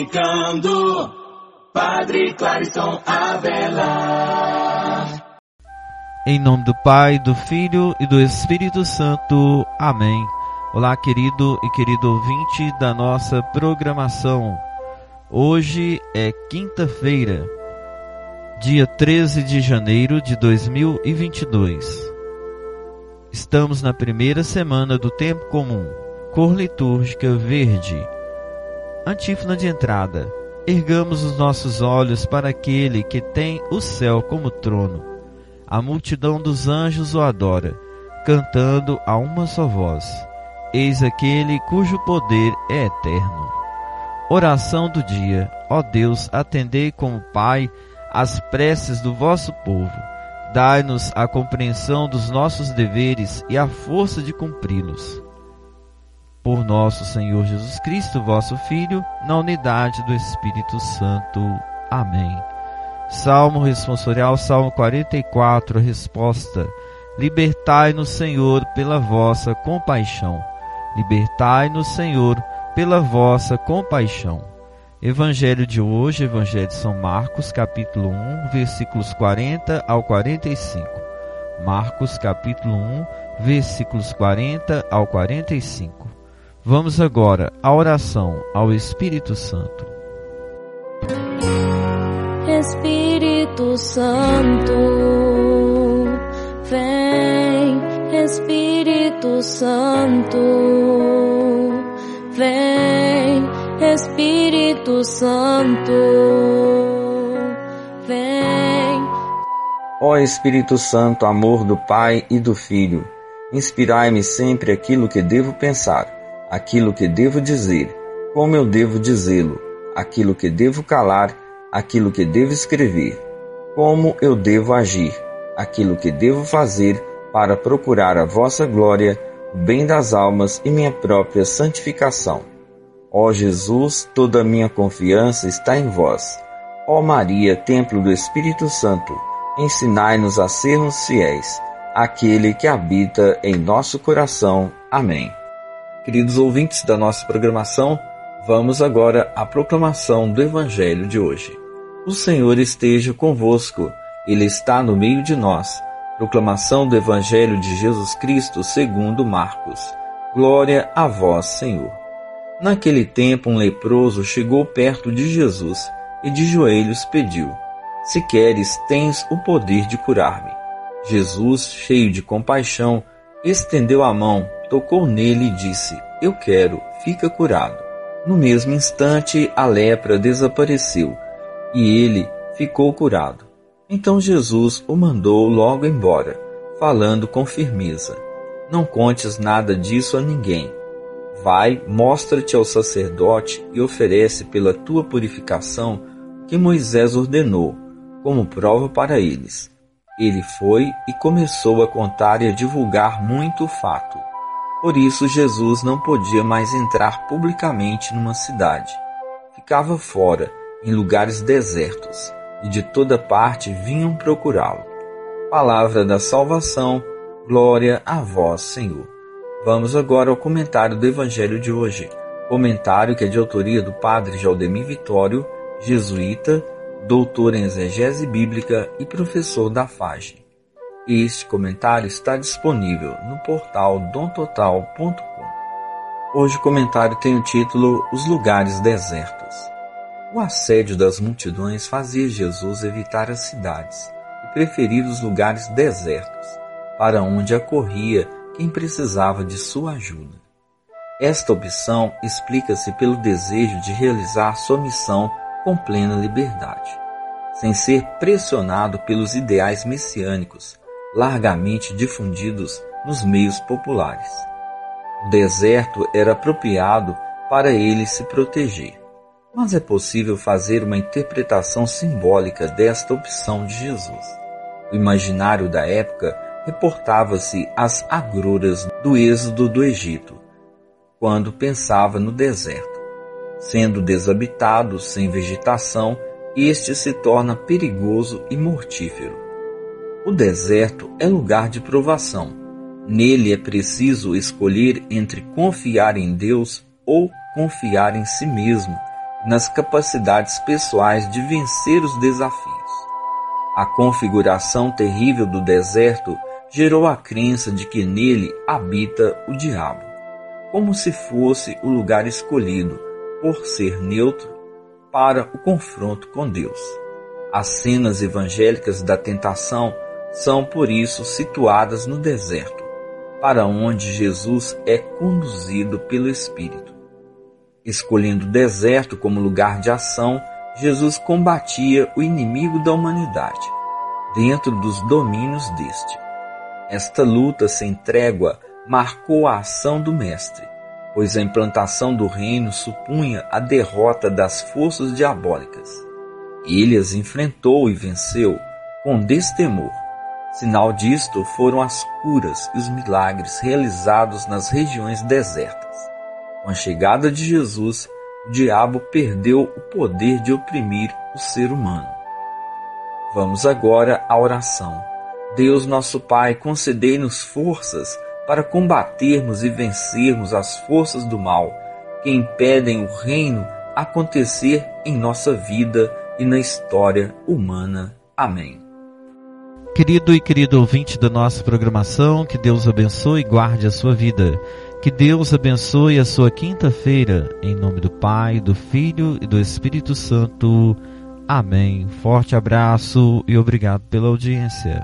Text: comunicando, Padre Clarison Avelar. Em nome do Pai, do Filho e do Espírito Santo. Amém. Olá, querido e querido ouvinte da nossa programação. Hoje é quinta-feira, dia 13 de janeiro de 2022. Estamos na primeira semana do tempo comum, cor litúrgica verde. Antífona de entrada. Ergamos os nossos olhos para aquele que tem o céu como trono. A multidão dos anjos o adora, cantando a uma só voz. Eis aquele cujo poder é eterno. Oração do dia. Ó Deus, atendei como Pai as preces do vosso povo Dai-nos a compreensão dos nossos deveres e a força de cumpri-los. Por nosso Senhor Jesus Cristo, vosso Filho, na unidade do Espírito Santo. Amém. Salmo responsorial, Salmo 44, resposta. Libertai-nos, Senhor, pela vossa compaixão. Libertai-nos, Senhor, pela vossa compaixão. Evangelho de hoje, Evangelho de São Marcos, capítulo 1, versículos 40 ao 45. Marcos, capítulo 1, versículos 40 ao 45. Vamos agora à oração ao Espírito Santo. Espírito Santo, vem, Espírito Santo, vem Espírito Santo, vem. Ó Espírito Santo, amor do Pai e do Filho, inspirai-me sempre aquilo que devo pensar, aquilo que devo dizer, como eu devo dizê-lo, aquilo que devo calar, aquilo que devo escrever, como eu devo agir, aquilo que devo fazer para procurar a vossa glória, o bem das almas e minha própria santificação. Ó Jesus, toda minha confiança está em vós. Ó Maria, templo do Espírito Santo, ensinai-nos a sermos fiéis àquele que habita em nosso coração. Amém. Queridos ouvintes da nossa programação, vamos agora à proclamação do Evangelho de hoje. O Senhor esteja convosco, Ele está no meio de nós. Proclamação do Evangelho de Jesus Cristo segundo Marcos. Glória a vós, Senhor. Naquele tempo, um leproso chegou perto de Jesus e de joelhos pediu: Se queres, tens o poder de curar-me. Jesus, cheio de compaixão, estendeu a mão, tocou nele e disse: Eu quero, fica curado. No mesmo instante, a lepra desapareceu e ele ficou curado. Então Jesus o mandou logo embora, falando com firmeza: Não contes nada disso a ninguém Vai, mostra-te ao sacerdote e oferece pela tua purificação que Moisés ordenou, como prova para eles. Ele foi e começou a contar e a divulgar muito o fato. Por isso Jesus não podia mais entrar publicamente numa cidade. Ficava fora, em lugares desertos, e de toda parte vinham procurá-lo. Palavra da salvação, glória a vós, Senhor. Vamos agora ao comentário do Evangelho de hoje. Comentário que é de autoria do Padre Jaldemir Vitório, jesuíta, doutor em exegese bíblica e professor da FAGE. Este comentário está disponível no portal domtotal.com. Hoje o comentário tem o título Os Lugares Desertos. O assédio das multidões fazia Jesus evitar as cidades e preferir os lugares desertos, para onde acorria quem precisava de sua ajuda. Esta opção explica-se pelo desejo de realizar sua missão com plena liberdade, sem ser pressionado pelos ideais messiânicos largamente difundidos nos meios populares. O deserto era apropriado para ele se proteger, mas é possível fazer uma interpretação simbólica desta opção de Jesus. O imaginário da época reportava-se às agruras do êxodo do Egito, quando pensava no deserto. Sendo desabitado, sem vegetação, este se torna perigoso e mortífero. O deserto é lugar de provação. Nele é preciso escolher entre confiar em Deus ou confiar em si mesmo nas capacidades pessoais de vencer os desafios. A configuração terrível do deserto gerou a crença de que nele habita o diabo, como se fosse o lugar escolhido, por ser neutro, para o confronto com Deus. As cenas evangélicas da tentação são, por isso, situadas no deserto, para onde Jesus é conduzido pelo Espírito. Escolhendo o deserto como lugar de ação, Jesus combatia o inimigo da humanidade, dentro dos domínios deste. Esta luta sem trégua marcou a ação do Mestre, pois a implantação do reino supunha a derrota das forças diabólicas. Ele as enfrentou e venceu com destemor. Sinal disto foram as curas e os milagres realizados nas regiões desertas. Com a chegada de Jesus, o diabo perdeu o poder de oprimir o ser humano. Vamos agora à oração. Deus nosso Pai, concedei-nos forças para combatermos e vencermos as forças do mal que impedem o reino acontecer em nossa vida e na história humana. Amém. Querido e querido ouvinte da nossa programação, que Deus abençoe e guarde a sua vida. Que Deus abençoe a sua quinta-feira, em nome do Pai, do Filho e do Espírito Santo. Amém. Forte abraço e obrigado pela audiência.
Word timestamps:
comunicando, 0.00 1.12
Padre 1.72 2.32
Clarison 2.34 3.00
Avelar. 3.04 3.90
Em 6.26 6.38
nome 6.38 6.64
do 6.64 6.74
Pai, 6.82 7.18
do 7.18 7.34
Filho 7.34 7.94
e 8.00 8.06
do 8.06 8.20
Espírito 8.20 8.84
Santo. 8.84 9.66
Amém. 9.78 10.24
Olá, 10.72 10.96
querido 10.96 11.58
e 11.62 11.70
querido 11.70 12.12
ouvinte 12.12 12.78
da 12.78 12.94
nossa 12.94 13.42
programação. 13.42 14.56
Hoje 15.30 16.00
é 16.14 16.32
quinta-feira, 16.48 17.46
dia 18.60 18.86
13 18.86 19.42
de 19.42 19.60
janeiro 19.60 20.22
de 20.22 20.36
2022. 20.36 22.10
Estamos 23.32 23.82
na 23.82 23.92
primeira 23.92 24.42
semana 24.42 24.98
do 24.98 25.10
tempo 25.10 25.44
comum, 25.48 25.86
cor 26.32 26.54
litúrgica 26.54 27.34
verde. 27.34 27.96
Antífona 29.06 29.56
de 29.56 29.66
entrada. 29.66 30.30
Ergamos 30.66 31.22
os 31.22 31.36
nossos 31.36 31.80
olhos 31.80 32.26
para 32.26 32.50
aquele 32.50 33.02
que 33.02 33.20
tem 33.20 33.60
o 33.70 33.80
céu 33.80 34.22
como 34.22 34.50
trono. 34.50 35.04
A 35.66 35.80
multidão 35.80 36.40
dos 36.40 36.68
anjos 36.68 37.14
o 37.14 37.20
adora, 37.20 37.78
cantando 38.26 39.00
a 39.06 39.16
uma 39.16 39.46
só 39.46 39.66
voz. 39.66 40.04
Eis 40.72 41.02
aquele 41.02 41.58
cujo 41.68 41.98
poder 42.04 42.52
é 42.70 42.86
eterno. 42.86 43.50
Oração 44.28 44.88
do 44.88 45.02
dia. 45.02 45.50
Ó 45.68 45.82
Deus, 45.82 46.28
atendei 46.32 46.92
como 46.92 47.20
Pai 47.32 47.70
as 48.12 48.40
preces 48.50 49.00
do 49.00 49.14
vosso 49.14 49.52
povo 49.64 50.10
Dai-nos 50.52 51.12
a 51.14 51.28
compreensão 51.28 52.08
dos 52.08 52.28
nossos 52.28 52.70
deveres 52.70 53.44
e 53.48 53.56
a 53.56 53.68
força 53.68 54.20
de 54.20 54.32
cumpri-los. 54.32 55.22
Por 56.42 56.64
nosso 56.64 57.04
Senhor 57.04 57.44
Jesus 57.44 57.78
Cristo, 57.80 58.22
vosso 58.22 58.56
Filho, 58.68 59.04
na 59.26 59.36
unidade 59.36 60.02
do 60.06 60.14
Espírito 60.14 60.80
Santo. 60.80 61.40
Amém. 61.90 62.34
Salmo 63.10 63.60
responsorial, 63.60 64.36
Salmo 64.38 64.70
44, 64.70 65.78
resposta. 65.78 66.66
Libertai-nos, 67.18 68.08
Senhor, 68.08 68.64
pela 68.74 68.98
vossa 68.98 69.54
compaixão. 69.54 70.42
Libertai-nos, 70.96 71.88
Senhor, 71.88 72.42
pela 72.74 73.00
vossa 73.00 73.58
compaixão. 73.58 74.42
Evangelho 75.02 75.66
de 75.66 75.80
hoje, 75.80 76.24
Evangelho 76.24 76.68
de 76.68 76.74
São 76.74 76.94
Marcos, 76.94 77.52
capítulo 77.52 78.08
1, 78.08 78.48
versículos 78.50 79.12
40 79.14 79.84
ao 79.86 80.02
45. 80.02 80.86
Marcos, 81.64 82.16
capítulo 82.16 82.74
1, 82.74 83.06
versículos 83.40 84.12
40 84.14 84.86
ao 84.90 85.06
45. 85.06 86.19
Vamos 86.64 87.00
agora 87.00 87.50
à 87.62 87.74
oração 87.74 88.42
ao 88.54 88.70
Espírito 88.70 89.34
Santo. 89.34 89.86
Espírito 92.46 93.78
Santo, 93.78 94.72
vem, 96.64 98.22
Espírito 98.24 99.42
Santo, 99.42 100.38
vem 102.32 103.48
Espírito 103.94 105.02
Santo, 105.02 105.92
vem. 108.06 109.00
Ó 110.02 110.18
Espírito 110.18 110.76
Santo, 110.76 111.24
amor 111.24 111.64
do 111.64 111.78
Pai 111.78 112.26
e 112.28 112.38
do 112.38 112.54
Filho, 112.54 113.08
inspirai-me 113.50 114.22
sempre 114.22 114.70
aquilo 114.70 115.08
que 115.08 115.22
devo 115.22 115.54
pensar, 115.54 116.19
aquilo 116.50 116.92
que 116.92 117.06
devo 117.06 117.40
dizer, 117.40 117.94
como 118.34 118.56
eu 118.56 118.66
devo 118.66 118.98
dizê-lo, 118.98 119.60
aquilo 119.94 120.34
que 120.34 120.50
devo 120.50 120.82
calar, 120.82 121.36
aquilo 121.70 122.10
que 122.10 122.24
devo 122.24 122.52
escrever, 122.52 123.16
como 123.76 124.16
eu 124.20 124.34
devo 124.34 124.74
agir, 124.74 125.14
aquilo 125.56 125.96
que 125.96 126.10
devo 126.10 126.44
fazer 126.44 127.00
para 127.32 127.56
procurar 127.56 128.18
a 128.18 128.24
vossa 128.24 128.66
glória, 128.66 129.16
o 129.54 129.58
bem 129.58 129.86
das 129.86 130.12
almas 130.12 130.60
e 130.64 130.70
minha 130.70 130.90
própria 130.90 131.44
santificação. 131.44 132.42
Ó 133.12 133.32
Jesus, 133.32 134.08
toda 134.14 134.44
minha 134.44 134.68
confiança 134.68 135.48
está 135.48 135.76
em 135.76 135.88
vós. 135.88 136.38
Ó 136.88 137.00
Maria, 137.00 137.54
templo 137.54 138.02
do 138.02 138.10
Espírito 138.10 138.68
Santo, 138.68 139.16
ensinai-nos 139.58 140.38
a 140.38 140.48
sermos 140.48 141.06
fiéis 141.06 141.60
àquele 141.94 142.54
que 142.54 142.66
habita 142.66 143.38
em 143.42 143.56
nosso 143.56 143.98
coração. 143.98 144.72
Amém. 144.90 145.39
Queridos 146.04 146.38
ouvintes 146.38 146.82
da 146.82 146.96
nossa 146.96 147.26
programação, 147.26 147.98
vamos 148.46 148.80
agora 148.80 149.30
à 149.36 149.44
proclamação 149.44 150.32
do 150.32 150.40
Evangelho 150.40 151.06
de 151.06 151.18
hoje. 151.18 151.54
O 152.06 152.12
Senhor 152.12 152.58
esteja 152.58 153.12
convosco, 153.12 153.92
Ele 154.26 154.46
está 154.46 154.82
no 154.82 154.96
meio 154.96 155.22
de 155.22 155.36
nós. 155.36 155.68
Proclamação 156.16 156.88
do 156.88 156.96
Evangelho 156.96 157.60
de 157.60 157.76
Jesus 157.76 158.14
Cristo 158.14 158.64
segundo 158.64 159.26
Marcos. 159.26 159.78
Glória 160.34 160.90
a 160.94 161.06
vós, 161.06 161.44
Senhor. 161.46 161.92
Naquele 162.62 163.04
tempo, 163.04 163.50
um 163.50 163.56
leproso 163.56 164.24
chegou 164.24 164.64
perto 164.64 165.12
de 165.12 165.28
Jesus 165.28 165.86
e 166.24 166.30
de 166.30 166.46
joelhos 166.46 167.04
pediu: 167.04 167.52
Se 168.04 168.26
queres, 168.26 168.78
tens 168.88 169.26
o 169.30 169.36
poder 169.44 169.86
de 169.86 169.98
curar-me. 169.98 170.50
Jesus, 171.10 171.66
cheio 171.74 172.10
de 172.10 172.22
compaixão, 172.22 173.02
estendeu 173.44 174.02
a 174.02 174.14
mão, 174.14 174.48
tocou 174.70 175.06
nele 175.06 175.48
e 175.48 175.50
disse: 175.50 176.00
Eu 176.22 176.32
quero, 176.32 176.80
fica 177.04 177.28
curado. 177.28 177.76
No 178.26 178.38
mesmo 178.38 178.72
instante, 178.72 179.52
a 179.54 179.66
lepra 179.66 180.18
desapareceu 180.18 181.14
e 181.74 182.04
ele 182.04 182.26
ficou 182.54 182.92
curado. 182.94 183.44
Então 183.88 184.18
Jesus 184.18 184.82
o 184.88 184.96
mandou 184.96 185.46
logo 185.48 185.84
embora, 185.84 186.40
falando 186.78 187.28
com 187.28 187.44
firmeza: 187.44 188.16
Não 188.70 188.86
contes 188.86 189.38
nada 189.38 189.76
disso 189.76 190.16
a 190.16 190.22
ninguém 190.22 190.80
Vai, 191.42 191.82
mostra-te 191.88 192.54
ao 192.54 192.64
sacerdote 192.64 193.64
e 193.72 193.80
oferece 193.80 194.44
pela 194.44 194.74
tua 194.74 195.02
purificação 195.02 196.02
que 196.46 196.58
Moisés 196.58 197.16
ordenou, 197.16 197.74
como 198.22 198.44
prova 198.44 198.90
para 198.90 199.18
eles. 199.18 199.70
Ele 200.18 200.42
foi 200.58 200.86
e 201.08 201.14
começou 201.14 201.82
a 201.82 201.88
contar 201.88 202.42
e 202.42 202.48
a 202.48 202.52
divulgar 202.52 203.22
muito 203.22 203.64
o 203.64 203.68
fato. 203.68 204.18
Por 204.80 204.96
isso 204.96 205.28
Jesus 205.28 205.82
não 205.82 205.98
podia 205.98 206.42
mais 206.42 206.72
entrar 206.72 207.26
publicamente 207.26 208.14
numa 208.14 208.32
cidade. 208.32 208.90
Ficava 209.54 209.98
fora, 209.98 210.50
em 210.82 210.94
lugares 210.94 211.42
desertos, 211.42 212.32
e 212.62 212.68
de 212.68 212.82
toda 212.82 213.18
parte 213.18 213.70
vinham 213.84 214.16
procurá-lo. 214.16 214.82
Palavra 215.50 216.02
da 216.02 216.18
salvação, 216.18 217.02
glória 217.46 218.00
a 218.06 218.20
vós, 218.20 218.62
Senhor. 218.62 219.06
Vamos 219.66 219.94
agora 219.94 220.30
ao 220.30 220.36
comentário 220.36 220.96
do 220.96 221.06
Evangelho 221.06 221.60
de 221.60 221.70
hoje. 221.70 222.08
Comentário 222.48 223.14
que 223.14 223.24
é 223.24 223.28
de 223.28 223.38
autoria 223.38 223.82
do 223.82 223.92
Padre 223.92 224.38
Jaldemir 224.38 224.86
Vitório, 224.86 225.44
jesuíta, 225.80 226.64
doutor 227.06 227.54
em 227.54 227.64
exegese 227.64 228.26
bíblica 228.26 228.90
e 228.98 229.04
professor 229.04 229.68
da 229.68 229.86
FAGE. 229.86 230.49
Este 231.12 231.44
comentário 231.44 232.06
está 232.06 232.36
disponível 232.36 233.16
no 233.24 233.36
portal 233.38 233.98
domtotal.com. 234.12 235.44
Hoje 236.32 236.56
o 236.56 236.60
comentário 236.60 237.16
tem 237.16 237.36
o 237.36 237.42
título 237.42 238.06
Os 238.12 238.28
Lugares 238.28 238.78
Desertos. 238.78 239.56
O 240.32 240.38
assédio 240.38 240.96
das 240.96 241.18
multidões 241.18 241.88
fazia 241.88 242.28
Jesus 242.28 242.84
evitar 242.84 243.28
as 243.28 243.40
cidades 243.40 244.08
e 244.44 244.54
preferir 244.54 245.04
os 245.04 245.20
lugares 245.20 245.66
desertos, 245.70 246.46
para 246.96 247.24
onde 247.24 247.56
acorria 247.56 248.28
quem 248.56 248.68
precisava 248.68 249.44
de 249.44 249.58
sua 249.58 249.94
ajuda. 249.94 250.40
Esta 251.20 251.52
opção 251.52 252.12
explica-se 252.22 252.92
pelo 252.92 253.16
desejo 253.16 253.80
de 253.80 253.90
realizar 253.94 254.54
sua 254.54 254.78
missão 254.78 255.28
com 255.64 255.76
plena 255.76 256.14
liberdade, 256.14 256.96
sem 257.54 257.74
ser 257.74 258.06
pressionado 258.20 259.00
pelos 259.00 259.34
ideais 259.34 259.84
messiânicos 259.84 260.78
largamente 261.14 261.94
difundidos 261.94 262.82
nos 263.04 263.24
meios 263.24 263.58
populares. 263.60 264.28
O 265.26 265.30
deserto 265.30 266.08
era 266.14 266.32
apropriado 266.32 267.16
para 267.48 267.70
ele 267.72 268.06
se 268.06 268.24
proteger, 268.24 269.00
mas 269.54 269.74
é 269.74 269.80
possível 269.80 270.36
fazer 270.36 270.84
uma 270.84 270.96
interpretação 270.96 271.86
simbólica 271.86 272.68
desta 272.68 273.12
opção 273.12 273.66
de 273.66 273.74
Jesus. 273.74 274.26
O 274.92 274.96
imaginário 274.96 275.68
da 275.68 275.86
época 275.86 276.36
reportava-se 276.64 277.68
às 277.76 278.06
agruras 278.08 278.86
do 279.02 279.16
êxodo 279.16 279.68
do 279.68 279.82
Egito, 279.82 280.38
quando 281.18 281.52
pensava 281.52 282.20
no 282.20 282.30
deserto. 282.30 283.00
Sendo 283.58 284.00
desabitado, 284.00 284.98
sem 284.98 285.28
vegetação, 285.28 286.18
este 286.56 286.94
se 286.94 287.12
torna 287.12 287.54
perigoso 287.54 288.42
e 288.50 288.56
mortífero. 288.56 289.49
O 290.22 290.32
deserto 290.32 291.10
é 291.18 291.26
lugar 291.26 291.70
de 291.70 291.80
provação. 291.80 292.52
Nele 293.08 293.54
é 293.54 293.56
preciso 293.56 294.36
escolher 294.36 295.02
entre 295.08 295.40
confiar 295.54 296.18
em 296.18 296.34
Deus 296.34 296.86
ou 297.06 297.30
confiar 297.54 298.14
em 298.14 298.26
si 298.26 298.44
mesmo 298.44 298.94
nas 299.46 299.66
capacidades 299.70 300.58
pessoais 300.60 301.28
de 301.30 301.40
vencer 301.40 302.04
os 302.04 302.20
desafios. 302.20 302.90
A 303.74 303.86
configuração 303.86 304.90
terrível 304.90 305.46
do 305.46 305.62
deserto 305.62 306.36
gerou 306.68 307.06
a 307.06 307.16
crença 307.16 307.72
de 307.72 307.86
que 307.86 308.04
nele 308.04 308.52
habita 308.66 309.42
o 309.48 309.56
diabo, 309.56 310.04
como 310.70 310.92
se 310.92 311.12
fosse 311.12 311.78
o 311.82 311.88
lugar 311.88 312.26
escolhido, 312.26 313.00
por 313.40 313.64
ser 313.64 314.02
neutro, 314.02 314.50
para 315.10 315.48
o 315.54 315.58
confronto 315.58 316.28
com 316.28 316.46
Deus. 316.46 316.78
As 317.50 317.68
cenas 317.68 318.22
evangélicas 318.22 319.02
da 319.02 319.16
tentação 319.16 319.94
são, 320.32 320.64
por 320.64 320.90
isso, 320.90 321.24
situadas 321.24 322.06
no 322.06 322.18
deserto, 322.18 322.84
para 323.40 323.66
onde 323.66 324.12
Jesus 324.12 324.78
é 324.86 324.98
conduzido 324.98 325.98
pelo 326.00 326.28
Espírito. 326.28 326.94
Escolhendo 327.84 328.46
o 328.46 328.50
deserto 328.50 329.16
como 329.16 329.40
lugar 329.40 329.80
de 329.80 329.90
ação, 329.90 330.40
Jesus 330.76 331.18
combatia 331.18 332.10
o 332.16 332.22
inimigo 332.22 332.82
da 332.84 332.92
humanidade, 332.92 333.66
dentro 334.34 334.70
dos 334.80 335.00
domínios 335.08 335.68
deste. 335.70 336.18
Esta 336.88 337.22
luta 337.22 337.68
sem 337.68 337.94
trégua 337.94 338.58
marcou 338.86 339.46
a 339.46 339.58
ação 339.58 340.00
do 340.00 340.12
Mestre, 340.12 340.66
pois 341.14 341.36
a 341.36 341.42
implantação 341.42 342.14
do 342.14 342.26
reino 342.26 342.72
supunha 342.72 343.44
a 343.50 343.58
derrota 343.58 344.30
das 344.30 344.60
forças 344.60 345.14
diabólicas. 345.14 345.90
Ele 346.66 346.96
as 346.96 347.14
enfrentou 347.14 347.88
e 347.88 347.94
venceu 347.94 348.58
com 349.02 349.20
destemor. 349.20 349.90
Sinal 350.60 350.92
disto 350.92 351.42
foram 351.56 351.80
as 351.80 352.04
curas 352.20 352.70
e 352.74 352.78
os 352.78 352.86
milagres 352.90 353.60
realizados 353.60 354.46
nas 354.46 354.68
regiões 354.68 355.22
desertas. 355.22 355.96
Com 356.62 356.68
a 356.68 356.74
chegada 356.74 357.32
de 357.32 357.46
Jesus, 357.46 358.06
o 358.46 358.50
diabo 358.50 359.00
perdeu 359.00 359.62
o 359.62 359.80
poder 359.80 360.38
de 360.42 360.52
oprimir 360.52 361.10
o 361.34 361.38
ser 361.38 361.72
humano. 361.72 362.06
Vamos 363.34 363.64
agora 363.64 364.22
à 364.28 364.38
oração. 364.38 365.02
Deus 365.56 365.86
nosso 365.86 366.20
Pai, 366.20 366.54
concedei-nos 366.54 367.40
forças 367.40 368.18
para 368.46 368.62
combatermos 368.62 369.64
e 369.64 369.70
vencermos 369.70 370.52
as 370.52 370.76
forças 370.80 371.24
do 371.24 371.38
mal 371.38 371.72
que 372.22 372.30
impedem 372.30 373.02
o 373.02 373.14
reino 373.14 373.66
acontecer 373.96 374.86
em 375.06 375.16
nossa 375.16 375.54
vida 375.54 376.14
e 376.38 376.44
na 376.44 376.58
história 376.58 377.34
humana. 377.46 378.14
Amém. 378.36 378.89
Querido 379.94 380.32
e 380.32 380.40
querido 380.40 380.78
ouvinte 380.78 381.18
da 381.18 381.28
nossa 381.28 381.62
programação, 381.64 382.46
que 382.46 382.56
Deus 382.56 382.86
abençoe 382.86 383.40
e 383.40 383.44
guarde 383.44 383.86
a 383.86 383.90
sua 383.90 384.14
vida. 384.14 384.58
Que 385.02 385.10
Deus 385.10 385.52
abençoe 385.52 386.18
a 386.18 386.24
sua 386.24 386.50
quinta-feira, 386.50 387.48
em 387.60 387.74
nome 387.74 388.00
do 388.00 388.10
Pai, 388.10 388.60
do 388.60 388.74
Filho 388.74 389.36
e 389.40 389.46
do 389.46 389.58
Espírito 389.58 390.14
Santo. 390.14 390.96
Amém. 391.46 392.06
Forte 392.22 392.54
abraço 392.54 393.44
e 393.48 393.58
obrigado 393.58 394.02
pela 394.02 394.28
audiência. 394.28 395.02